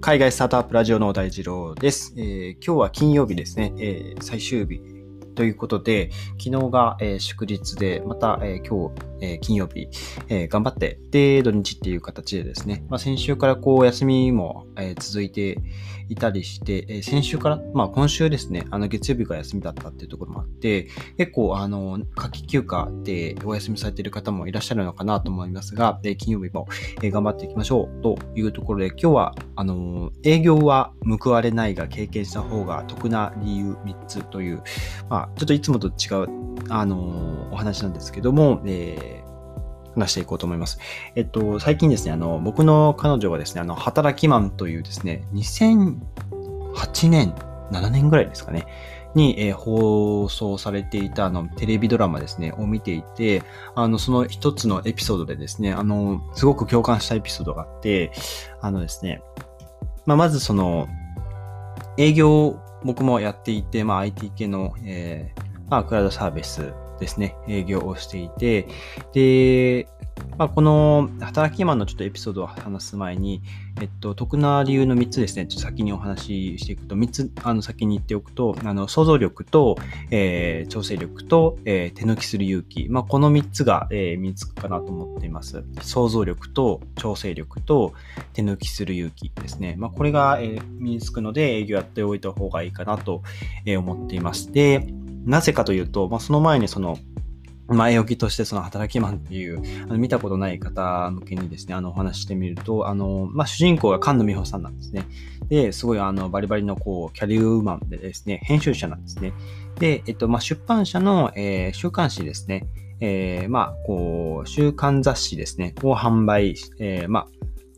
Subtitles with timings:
[0.00, 2.14] 海外スタートアップラジオの大二郎です。
[2.16, 4.97] えー、今日は金曜日ですね、えー、最終日
[5.38, 9.88] ということで、昨日が、え、祝日で、また、え、今日、え、金曜日、
[10.28, 15.58] え、頑張って、で、土日っていう形でですね、まあ、先週からこう、休みも、え、続いて
[16.08, 20.88] いたりして、え、先週から、まあ、今週ですね、あの、月曜日が休みだったっていうところもあって、
[21.18, 26.66] 結構、あの、夏季休暇でお休みされている方もいらっしゃるのかなと思いますが、え、金曜日も、
[27.02, 34.62] え、頑張っていきましょうというところで、今日は、あの、営業は報われないが経験した方が得な理由3つという、
[35.08, 35.90] まあ、ちょっといつもと違
[36.24, 36.28] う、
[36.68, 39.28] あの、お話なんですけども、えー
[39.98, 40.78] 話していこうと思います。
[41.16, 47.34] えっと、最近ですね、あの、僕の彼女がですね、あの、働きマンというですね、2008年、
[47.72, 48.66] 7年ぐらいですかね、
[49.14, 53.42] に、えー、放送されていたあのテレビドラマですね、を見ていて、
[53.74, 58.12] あの、その一つのエピソードでですね、あの、すごく共感したエピソードがあって、
[58.60, 59.22] あのですね、
[60.06, 60.88] まあ、まずその、
[61.96, 68.68] 営業、僕もやっていて、まあ、IT 系の、えー、まあ、クラウドサービスですね、営業をしていて、
[69.12, 69.88] で、
[70.38, 73.42] まあ、この働きマンのちょっとエピソードを話す前に、
[73.80, 79.76] えっと、得な理由の3つですね、ちょっと先にお話ししていくと、3つあの先に言っておくと、あの想像力と、
[80.10, 85.64] えー、調整力と、えー、手抜きする勇気、まあ、この3つが、えー、身につくかなと思っています。
[85.82, 87.92] 想像力と調整力と
[88.32, 89.74] 手抜きする勇気ですね。
[89.76, 93.22] まあ、これが、え、身につくので営業やっておいた方がいいかなと、
[93.66, 94.52] え、思っています。
[94.52, 94.86] で、
[95.24, 96.96] なぜかというと、まあ、その前にその、
[97.74, 105.06] 前置きとしてその働きマンっていう、あの見たことない方向けにですね、あのお話してみると、あの、まあ、主人公が菅野美穂さんなんですね。
[105.48, 109.32] で、すごいあの、バリバリのこう、キャリアウーマンでですね、編集者なんですね。
[109.78, 112.66] で、えっと、まあ、出版社の、えー、週刊誌ですね。
[113.00, 117.26] えー、まあ、こう、週刊雑誌ですね、を販売、えー、まあ、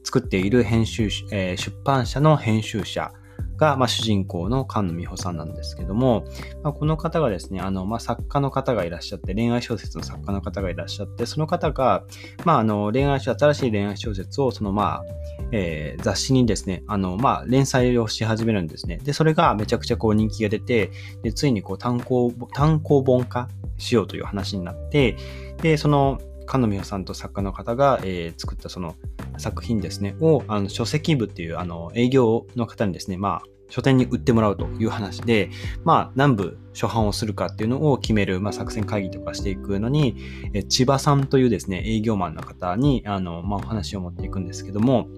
[0.05, 3.13] 作っている編集、えー、出版社の編集者
[3.57, 6.25] が、まあ、主人公の菅野美穂さんなんですけども、
[6.63, 12.05] まあ、この方がですね、あの、まあ、作家の方がいらっしゃって、恋愛小説の作家の方がいらっしゃって、その方が、
[12.45, 15.05] まあ、あの、恋愛小、新しい恋愛小説を、その、まあ、
[15.53, 18.99] えー、雑誌にですね、あの、まあ、連載をし始めるんですね。
[18.99, 20.91] で、それがめちゃくちゃこう人気が出て、
[21.23, 23.49] で、ついにこう単行、単行本化
[23.79, 25.17] しようという話になって、
[25.63, 26.19] で、その、
[26.51, 28.97] 菅野美穂さんと作家の方が、えー、作ったその
[29.39, 35.49] 作品ですね、を、あの、書籍部っていう、あの、営業の方にですね、まあ、書店に売ってもらうという話で、
[35.85, 40.17] まあ、何部初版をするかっていうのを決める、まあ、作戦会議とかしていくのに、
[40.53, 45.09] え千葉さんというですね、営業マンの方に、あの、まあ、お話を持っていくんですけども、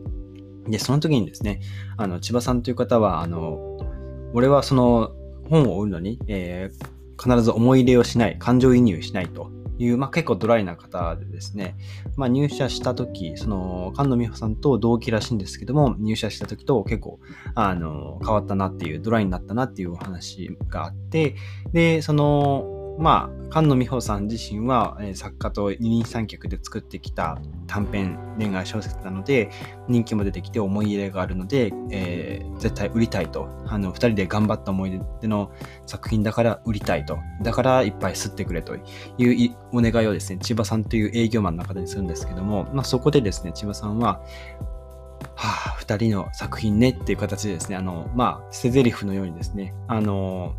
[0.69, 1.61] で、その時にですね、
[1.97, 3.79] あの、千葉さんという方は、あの、
[4.35, 5.13] 俺はその
[5.49, 9.51] 本を売るのに、えー、必ず思い入れをしない、感情移入しないと
[9.83, 11.77] いう、まあ、結構ドライな方でですね、
[12.17, 17.19] まあ、入社した時、その、菅野美穂さんと同期らしいんですけども、入社した時と結構、
[17.55, 21.37] あの、変わったなっていう、ドライになったなっていうお話があって、
[21.73, 29.51] で、その、まあ、菅野美穂さん自身は、えー、作家と二人三脚で作ってきた短編恋愛小説なので、
[29.89, 33.49] 人気も出てきて思い入れがあるので、えー、絶対売りたいと。
[33.67, 35.53] あの、二人で頑張った思い出の
[35.87, 37.19] 作品だから売りたいと。
[37.43, 38.77] だからいっぱい吸ってくれと
[39.19, 44.21] いうお願いをですね、千葉さんという営業マンの方にするんですけども、まあそこでですね、千葉さんは、
[45.35, 50.55] はあ、二人の作品ねっていう形でですね、あの、まあ、捨て台詞のようにですね、あの、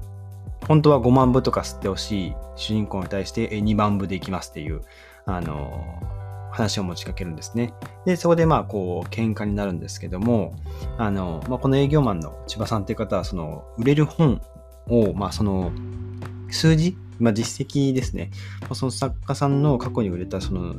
[0.68, 4.82] 本当は5万部とか吸ってほしい主人公に対して2万部でいきますっていう、
[5.26, 5.84] あの、
[6.52, 7.74] 話を持ちかけるんですね。
[8.06, 10.56] で、そこでまあ、こう、喧嘩になるんですけども、
[10.98, 14.42] あの、まあ、この営業マンの千葉さんっていう方は、その、売れる本
[14.88, 15.72] を、まあ、その、
[16.50, 18.30] 数字、まあ、実績ですね。
[18.74, 20.76] その作家さんの過去に売れた、その、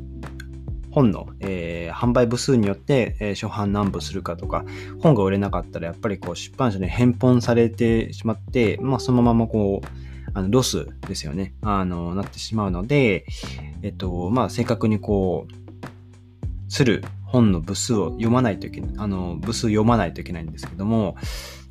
[0.94, 4.65] 本の、えー、販売部数によって、えー、初版何部するかとか、
[5.00, 9.87] 本が売れなかったらやっぱりこう出版社で返本されてしまって、まあそのままこう、
[10.34, 11.53] あのロスですよね。
[11.62, 13.27] あの、なってしまうので、
[13.82, 21.17] えっと、まあ正確にこう、する本の部数を読まないといけない、あの、部数読まないといけないんですけども、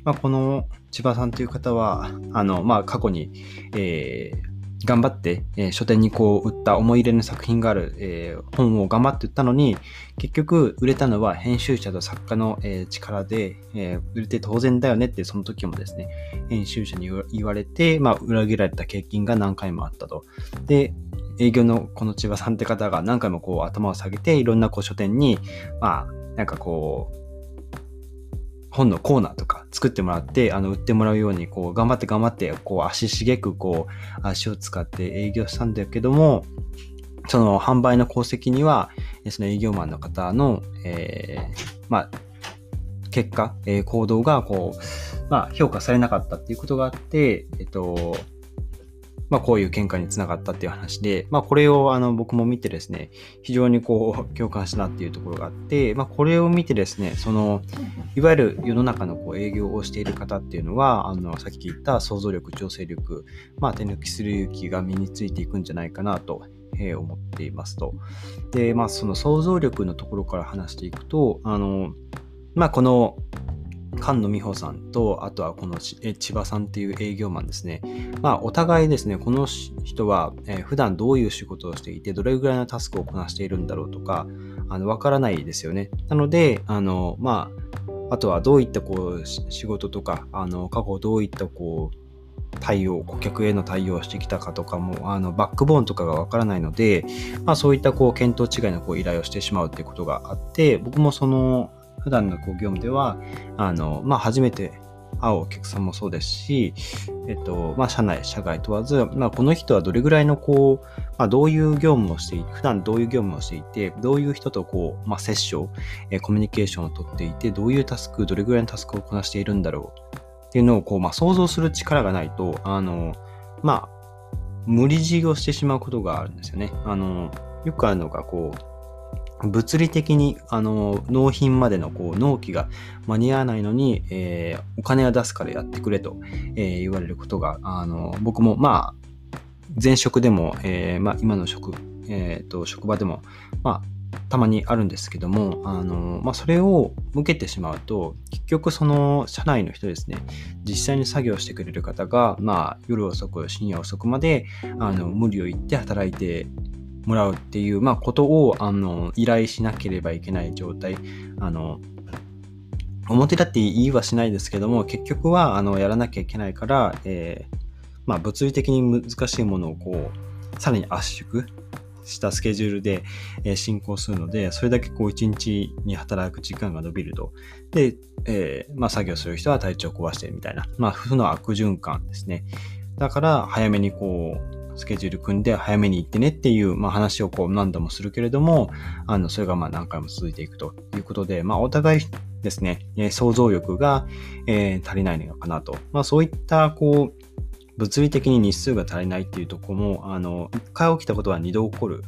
[0.04, 3.32] まあこの千葉さんという方は、あの、まあ過去に、
[3.74, 4.53] えー、
[4.84, 9.76] 頑張って、えー、書店にこう売った思い入れの作品がある、えー、本を頑張って売ったのに、
[10.18, 16.08] 結局売れたのは編集者と作家の、えー、力で、え売れて当然だよねってその時もですね、
[16.48, 20.24] 編集者に言われて、まあ裏切られた経験が何回もあったと。
[20.66, 20.94] で、
[21.38, 25.38] 営業のこの千葉さんって方が何回もこう頭を下げていろんなこう書店に、
[25.80, 27.23] まあなんかこう、
[28.74, 36.44] 本のコーナーとか作ってもらって、あの、売ってもらうように、こう、頑張って頑張って、こう、足しげく、こう、足を使って営業したんだけども、
[37.28, 38.90] その販売の功績には、
[39.30, 42.10] その営業マンの方の、えー、まあ、
[43.12, 48.16] 結果、えー、行動がこう、まあ、評価されなかったっていうことがあって、えっと、
[49.34, 53.10] まあ、こういう喧嘩につながったっていう話で、まあ、これをあの僕も見てですね、
[53.42, 57.60] 非常にこう共感したなっていうところがあって、まあ、これを見てですね、その、
[58.14, 63.24] いわゆる世の中のこう営業をしている方っていうのは、あの、さっき言った想像力、調整力、
[63.58, 66.44] まあ、手抜きする勇気が身についていくんじゃないかなと
[66.78, 67.92] え、思っていますと。
[68.52, 71.92] で、まあ、その想像力のところから話していくと、あの、
[72.54, 73.16] まあ、この
[74.00, 77.80] 菅野美穂さんと、あとはこの千葉さんっていう営業マンですね。
[78.20, 84.26] まあ、お互いですね、この人は、えー、普段どういう仕事をしていて、どれぐらいのタスクをこなしているんだろうとか、
[84.68, 85.90] あの、わからないですよね。
[86.08, 87.50] なので、あの、ま
[88.10, 91.96] あ、あとはどういったこう仕事とか、あの、過去どういったこう、
[92.60, 97.04] 対応、顧客への対応をしてきたかとかも、あの、バックボーンとかがわからないので、
[97.44, 101.70] まあそういったこう、見当違いのこう依頼をしてしまうっていうことがあって、僕もその、
[102.04, 103.16] 普段のこう業務では、
[103.56, 104.72] あの、まあ、初めて
[105.20, 106.74] 会うお客さんもそうですし、
[107.28, 110.86] えっと、まあ、社内、社外問わず、まあ、この人はどれぐらいのこう、
[111.16, 115.64] まあ、どういう業務をしていて、普段どういう業務をしていて、どういう人とこう、まあ、セッショ
[116.14, 120.16] ン、コミュニケーションをとっていて、どういうタスク、どれぐらいのタスクをこなしているんだろう
[120.48, 123.14] っていうのをこう、まあ、想像する力がないと、あの、
[123.62, 123.94] まあ、
[124.66, 126.70] 無理強いをしてしまうことがあるんですよね。
[126.84, 127.30] あの、
[127.64, 128.73] よくあるのが、こう、
[129.48, 132.68] 物理的にあの納品までのこう納期が
[133.06, 136.16] 間に合わないのに、えー、お金を出すからやってくれと、
[136.56, 139.04] えー、言われることがあの僕もまあ
[139.82, 141.72] 前職でも、えーまあ、今の職,、
[142.08, 143.22] えーと、職場でも、
[143.62, 150.18] まあ、たまにあるんですけどもあの、まあ、それを向けてしまうと結局その社内の人ですね
[150.62, 154.46] 実際に作業してくれる方が、まあ、夜遅く深夜遅くまで
[154.78, 156.46] あの無理を言って働いて
[157.06, 160.96] もらうっていう、まあ、ことをあの依頼しなければいけない状態。
[161.40, 161.80] あの
[163.08, 167.56] 表立って言いはしないですけども、結局はあのやらなきゃいけないから、えー、
[168.06, 170.10] まあ、物理的に難しいものをこ
[170.56, 171.44] う、さらに圧縮
[172.04, 173.04] したスケジュールで、
[173.56, 177.32] 進行するので、それだけこう一日に働く時間が伸びると。
[177.72, 182.44] で、えー、まあ作業する人は体調を壊してるみたいな、まあ負の悪循環ですね。
[182.96, 188.70] だから早めにこう、スケジュール組んで早めに行ってねっていう、まあ、話をこう何度もするけれども、
[189.06, 192.00] あの、それがまあ何回も続いていくということで、まあ、お互い
[192.42, 194.06] ですね、想像力が、
[194.46, 195.76] えー、足りないのかなと。
[195.92, 197.24] まあ、そういった、こう、
[197.76, 202.04] 物理的に日数が足りないっていうところも、あの、一回起きたことは二度起こる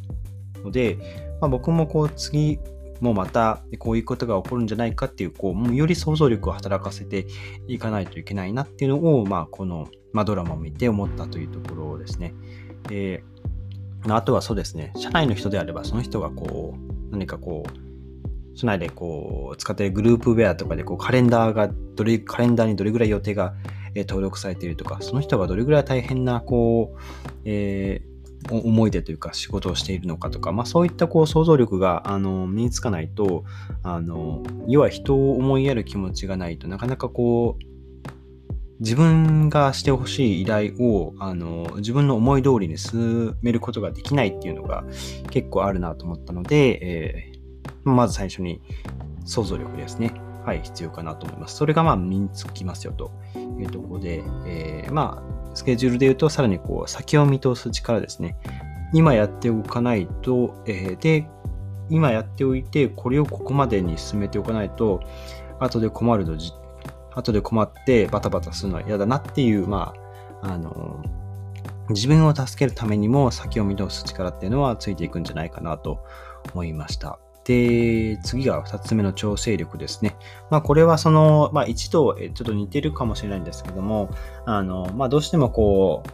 [0.63, 0.99] ので、
[1.41, 2.59] まあ、僕もこう、次、
[3.01, 7.27] もうまたこういうことが起こるんじゃないかっていう、こう、もうより想像力を働かせて
[7.67, 12.35] いかないといけないなっていうのを、まあ、この、まあ、ドラマを見て思ったというところですね。
[12.89, 13.23] で、
[14.09, 23.55] あとはそうですね、社内の人であれば、その人がこう、何かこう、社内でこう、使っているグループウェアとかで、こう、カレンダーが、どれ、カレンダーにどれぐらい予定が、
[23.95, 26.99] 登録されているとか、その人がどれぐらい大変な、こう、
[27.45, 28.16] えー、
[28.51, 33.45] 思い出というか仕事をしているのかとか、まあそういったこう想像力があの身につかないと、
[33.83, 37.65] あの、要は人を思いやる気持ちがないとなかなかこう、
[38.81, 44.85] 自分がしてほしい依頼をあの自分の思い通りに進めることができないっていうのが
[45.31, 48.61] 結構あるなと思ったので、えー、まず最初に
[49.25, 50.26] 想像力ですね。
[50.47, 51.57] はい、必要かなと思います。
[51.57, 53.11] それがまあ身につきますよと
[53.59, 58.37] いうところで、えー、まあ、スケジュールで言うとさらにこう先を見通す力ですね。
[58.93, 61.29] 今やっておかないと、えー、で、
[61.91, 65.01] 今やっておいて、これをここまでに進めておかないと、
[65.59, 66.37] 後で困ると
[67.17, 69.95] 後で困ってバタバタするのは嫌だなっていう、ま
[70.43, 71.03] あ、あの、
[71.89, 76.05] 自分を助けるためにも先を見通す力っていうのはついていくんじゃないかなと
[76.53, 77.19] 思いました。
[77.47, 80.17] で、次が2つ目の調整力ですね。
[80.51, 84.11] まあこれはその、まあ一度ちょっと似てるかもしれないんですけども、
[84.45, 86.11] あの、まあどうしてもこう、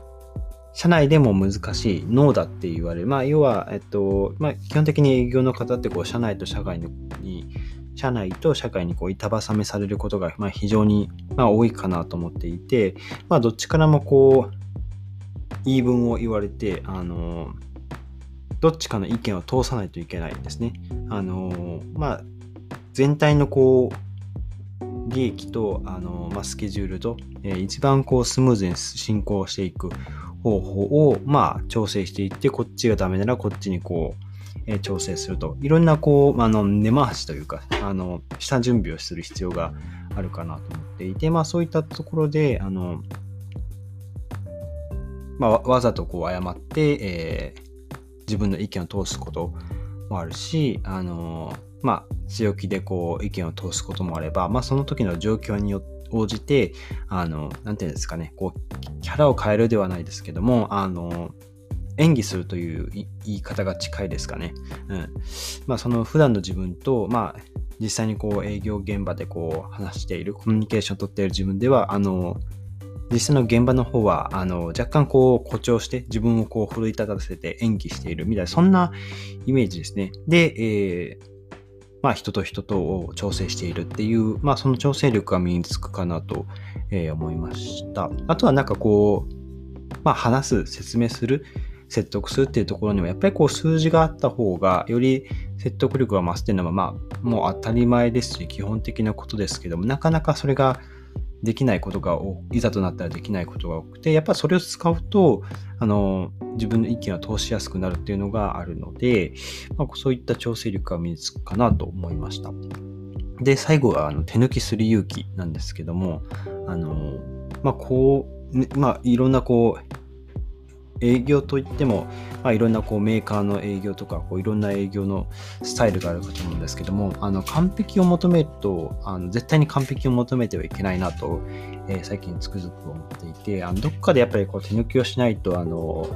[0.75, 3.07] 社内でも難しい、ノーだって言われる。
[3.07, 7.49] まあ要は、えっと、まあ基本的に営業の方ってこう、社内と社外に
[7.95, 12.95] 社内と社会にこう板挟めされることが、まあ、非常に、まあ、多いかなと思っていて、
[13.29, 14.63] まあ、どっちからもこう
[15.65, 17.55] 言い分を言われて、あの
[18.63, 20.73] どっちかの意見を通さないといけないんですね。
[21.11, 22.21] あのまあ、
[22.93, 23.95] 全体のこう
[25.09, 29.91] 利益と、あのまあ、スケジュールと、えー、一番こうスムーズに進行していく
[30.45, 34.25] 方法を、まあ、調整していって、こっちがダメならこっちにこう、
[34.67, 39.73] え調整すると、いろんなこう、あの、根回しというか、あの、下準備をする必要が
[40.15, 43.03] あるかなと思っていて、まあそういったところで、あの、
[45.39, 47.72] まあわざとこう誤って、えー、
[48.33, 49.53] 自分の意見を通すこと
[50.09, 55.75] もあるし、あの、まあ、強気でこう、意見を通すこともあれば、まあ、その時の状況に
[56.11, 56.73] 応じて、
[57.09, 61.35] あの、なていうんですかね、こう、キャラを変えるではないですけども、あの、
[61.99, 64.55] 演技するという言い方が近いですかね。
[64.89, 65.15] うん。
[65.67, 67.41] まあ、その普段の自分と、まあ、
[67.79, 72.41] 実際にこう営業現場でこう話している、コミュニケーションをとっている自分では、あの、
[73.13, 78.93] 実際の現場の方は、あの、若干こう誇張して自分をこう奮い立たせて演技しているみたいな、そんな
[79.47, 80.13] イメージですね。
[80.27, 81.27] で、えー、
[82.03, 86.47] まあ人と人とを調整しているっていう、まあその調整力が身につくかなと、
[86.91, 88.11] えー、思いました。
[88.27, 91.45] あとはなんかこう、まあ話す、説明する、
[91.89, 95.27] 説得するっていうところにも、やっぱりこう数字があった方が、より
[95.59, 100.81] 説得力が増すっていうのは、まあ、もう当たり前ですし、基本的なことですけども、なかなかそれが
[101.43, 102.19] できないことが、
[102.53, 105.43] いざとなったらできないことが多くて、やっぱそれを使うと、
[105.79, 109.35] あの、自分の意見を通しやすくなるっていうのがあるので、
[109.77, 112.53] まあ、そういった調整力が身につくかなと思いました。
[113.41, 116.23] で、最後はあの手抜きする勇気なんですけども、
[116.69, 117.19] あの、
[117.63, 120.02] まあ、こう、まあ、いろんなこう、
[121.03, 122.07] 営業といっても、
[122.43, 125.27] まあ、いろんなこうメーカーの営業とかこういろんな営業の
[125.63, 131.43] スタイルがあるかと思うんですけどもあの完璧を求めるとあの絶対に完璧を求めてはいけないなと、
[131.89, 136.07] えー、最近つくづく思っていてあのどっかでやっぱりこう手抜きをしないとあの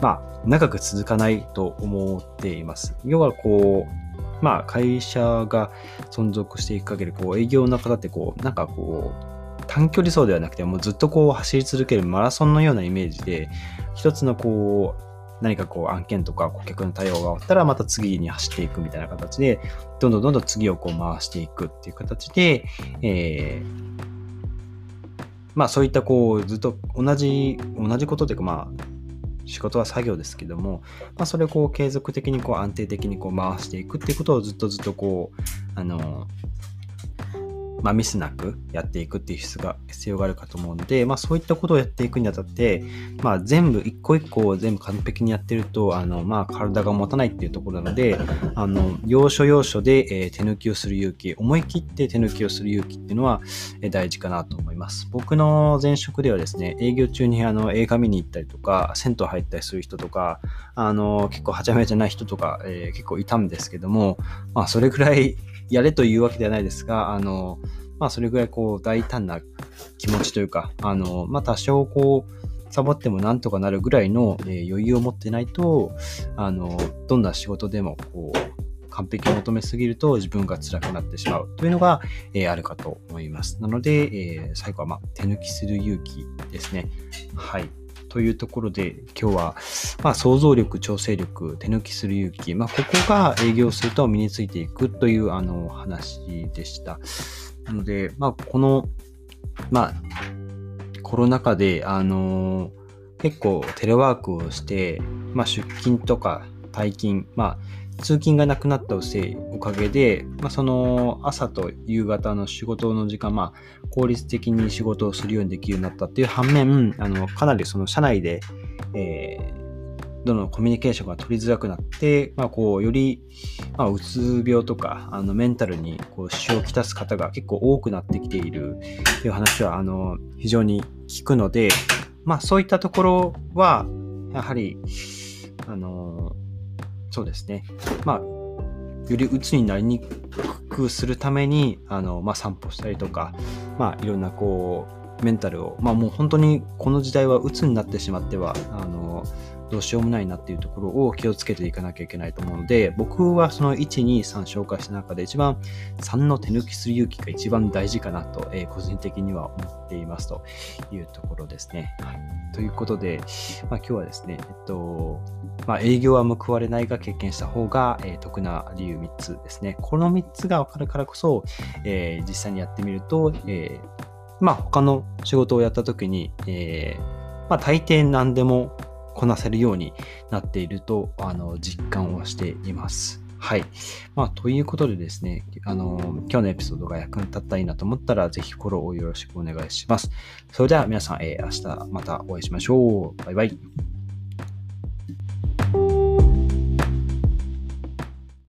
[0.00, 2.96] まあ長く続かないと思っています。
[3.04, 5.70] 要はこうまあ会社が
[6.10, 9.39] 存続していく限りこう営業の方ってこうなんかこう
[9.70, 13.48] 短距離走ではなくて、もうずっとこう走り続けるマラソンのようなイメージで、
[13.94, 19.60] 一つのこう、何かこう案件とか顧客の対応が終わったらまた次に走っていくみたいな形で、
[20.00, 22.64] どんどんどんどん次をこう回していくっていう形で、
[23.00, 24.02] えー、
[25.54, 28.84] まあそういったこうずっと同じ、同じことというかまあ
[29.46, 30.82] 仕事は作業ですけども、
[31.16, 35.40] まあ、それをこう継続的にこう安定的にこう回していくっていうことをずっとずっとこう、
[35.74, 36.26] あの、
[37.82, 42.82] まあ、ミスなくやっていくっていう必が必要があるかと思うので、まあ、そういったことをやっていくにあたって、
[43.22, 48.18] まあ、全部一個一個を全部完璧にやってるとあの、まあ、体が持たないっていうところなので
[48.54, 53.40] あの要所要所で、えー、手抜きをする勇気思い切って手抜きをする勇気っていうのは、
[53.80, 55.08] えー、大事かなと思います。
[55.10, 60.40] 僕の前職ではですね営業中にあの映画見に行ったりとか銭湯入ったりする人とか
[60.74, 64.18] あの結構はちゃめちゃな人とか、えー、結構いたんですけども、
[64.54, 65.36] まあ、それぐらい
[65.70, 67.58] やれというわけではないですが、あの、
[67.98, 69.40] まあ、それぐらいこう、大胆な
[69.98, 75.92] 気持ちというか、あの、まあ、多少こう、サボってもなんとかなるぐらいの、えー、余裕を持ってないと、
[76.36, 82.00] あの、どんな仕事でも、こう、完璧を求めすぎると自分が辛くなってしまうというのが、
[82.34, 83.60] えー、あるかと思います。
[83.60, 86.90] なので、えー、最後は、まあ、手抜きする勇気ですね。
[87.34, 87.68] はい。
[88.08, 89.56] というところで今日は、
[90.02, 96.98] まあ、想像力、調整力、手抜きする勇気、まあ、ここが営業すると身についていくというあの話でした。
[97.64, 98.88] なので、まあ、この、
[99.70, 99.94] まあ、
[101.02, 102.70] コロナ禍で、あの
[103.18, 105.00] 結構テレワークをして、
[105.34, 107.58] まあ、出勤とか退勤、ま
[107.98, 118.40] あ、通勤がなくなったおせいおかげで、まあ、その朝と夕方の仕事の時間、まあ、効率的に仕事をするようにできるようになったっていう反面、あのかなりその社内で、
[118.94, 119.69] えー、
[120.24, 123.22] どのコミュニケーションが取りづらくなって、まあ、こうより、
[123.76, 131.68] まあ、うつ病とかあのメンタルにこう支障をきたす方が結構多くなってきているっていう話はあの非常に聞くので、
[132.24, 133.86] まあ、そういったところは
[134.32, 134.76] やはり
[135.66, 136.36] あの
[137.10, 137.64] そうですね。
[138.04, 143.34] まあ、より鬱になりにくくするために、あの、まあ、散歩したりとか、
[143.78, 149.24] まあ、いろんなこう、メンタルを、まあ、もう本当にこの時代は鬱になってしまっては、あの、
[149.70, 155.56] どうしようもないなっていうところを気をつけていかなきゃいけないと思うので、僕はその1、2、3紹介した中で一番
[155.98, 160.42] 3の手抜きする勇気が一番大事かなと、えー、個人的には思っていますと
[160.90, 161.94] いうところですね。
[162.00, 163.18] はい、ということで、
[163.70, 165.20] まあ、今日はですね、えっと、
[165.66, 169.76] まあ、営業は報われないが経験した方が、えー、得な理由3つですね。
[169.80, 171.44] この3つが分かるからこそ、
[171.84, 174.09] えー、実際にやってみると、えー、
[174.40, 177.00] まあ他の仕事をやった時に、えー、
[177.50, 178.76] まあ大抵何でも
[179.14, 179.92] こなせるように
[180.30, 183.22] なっていると、あの、実感をしています。
[183.38, 183.64] はい。
[184.14, 185.98] まあ、ということでですね、あの、
[186.30, 190.10] 今日のエピソードが役に立ったらいいなと思ったら、ぜひフォローをよろしくお願いします。
[190.52, 193.24] それでは皆さん、えー、明日またお会いしましょう。
[193.24, 193.99] バイバイ。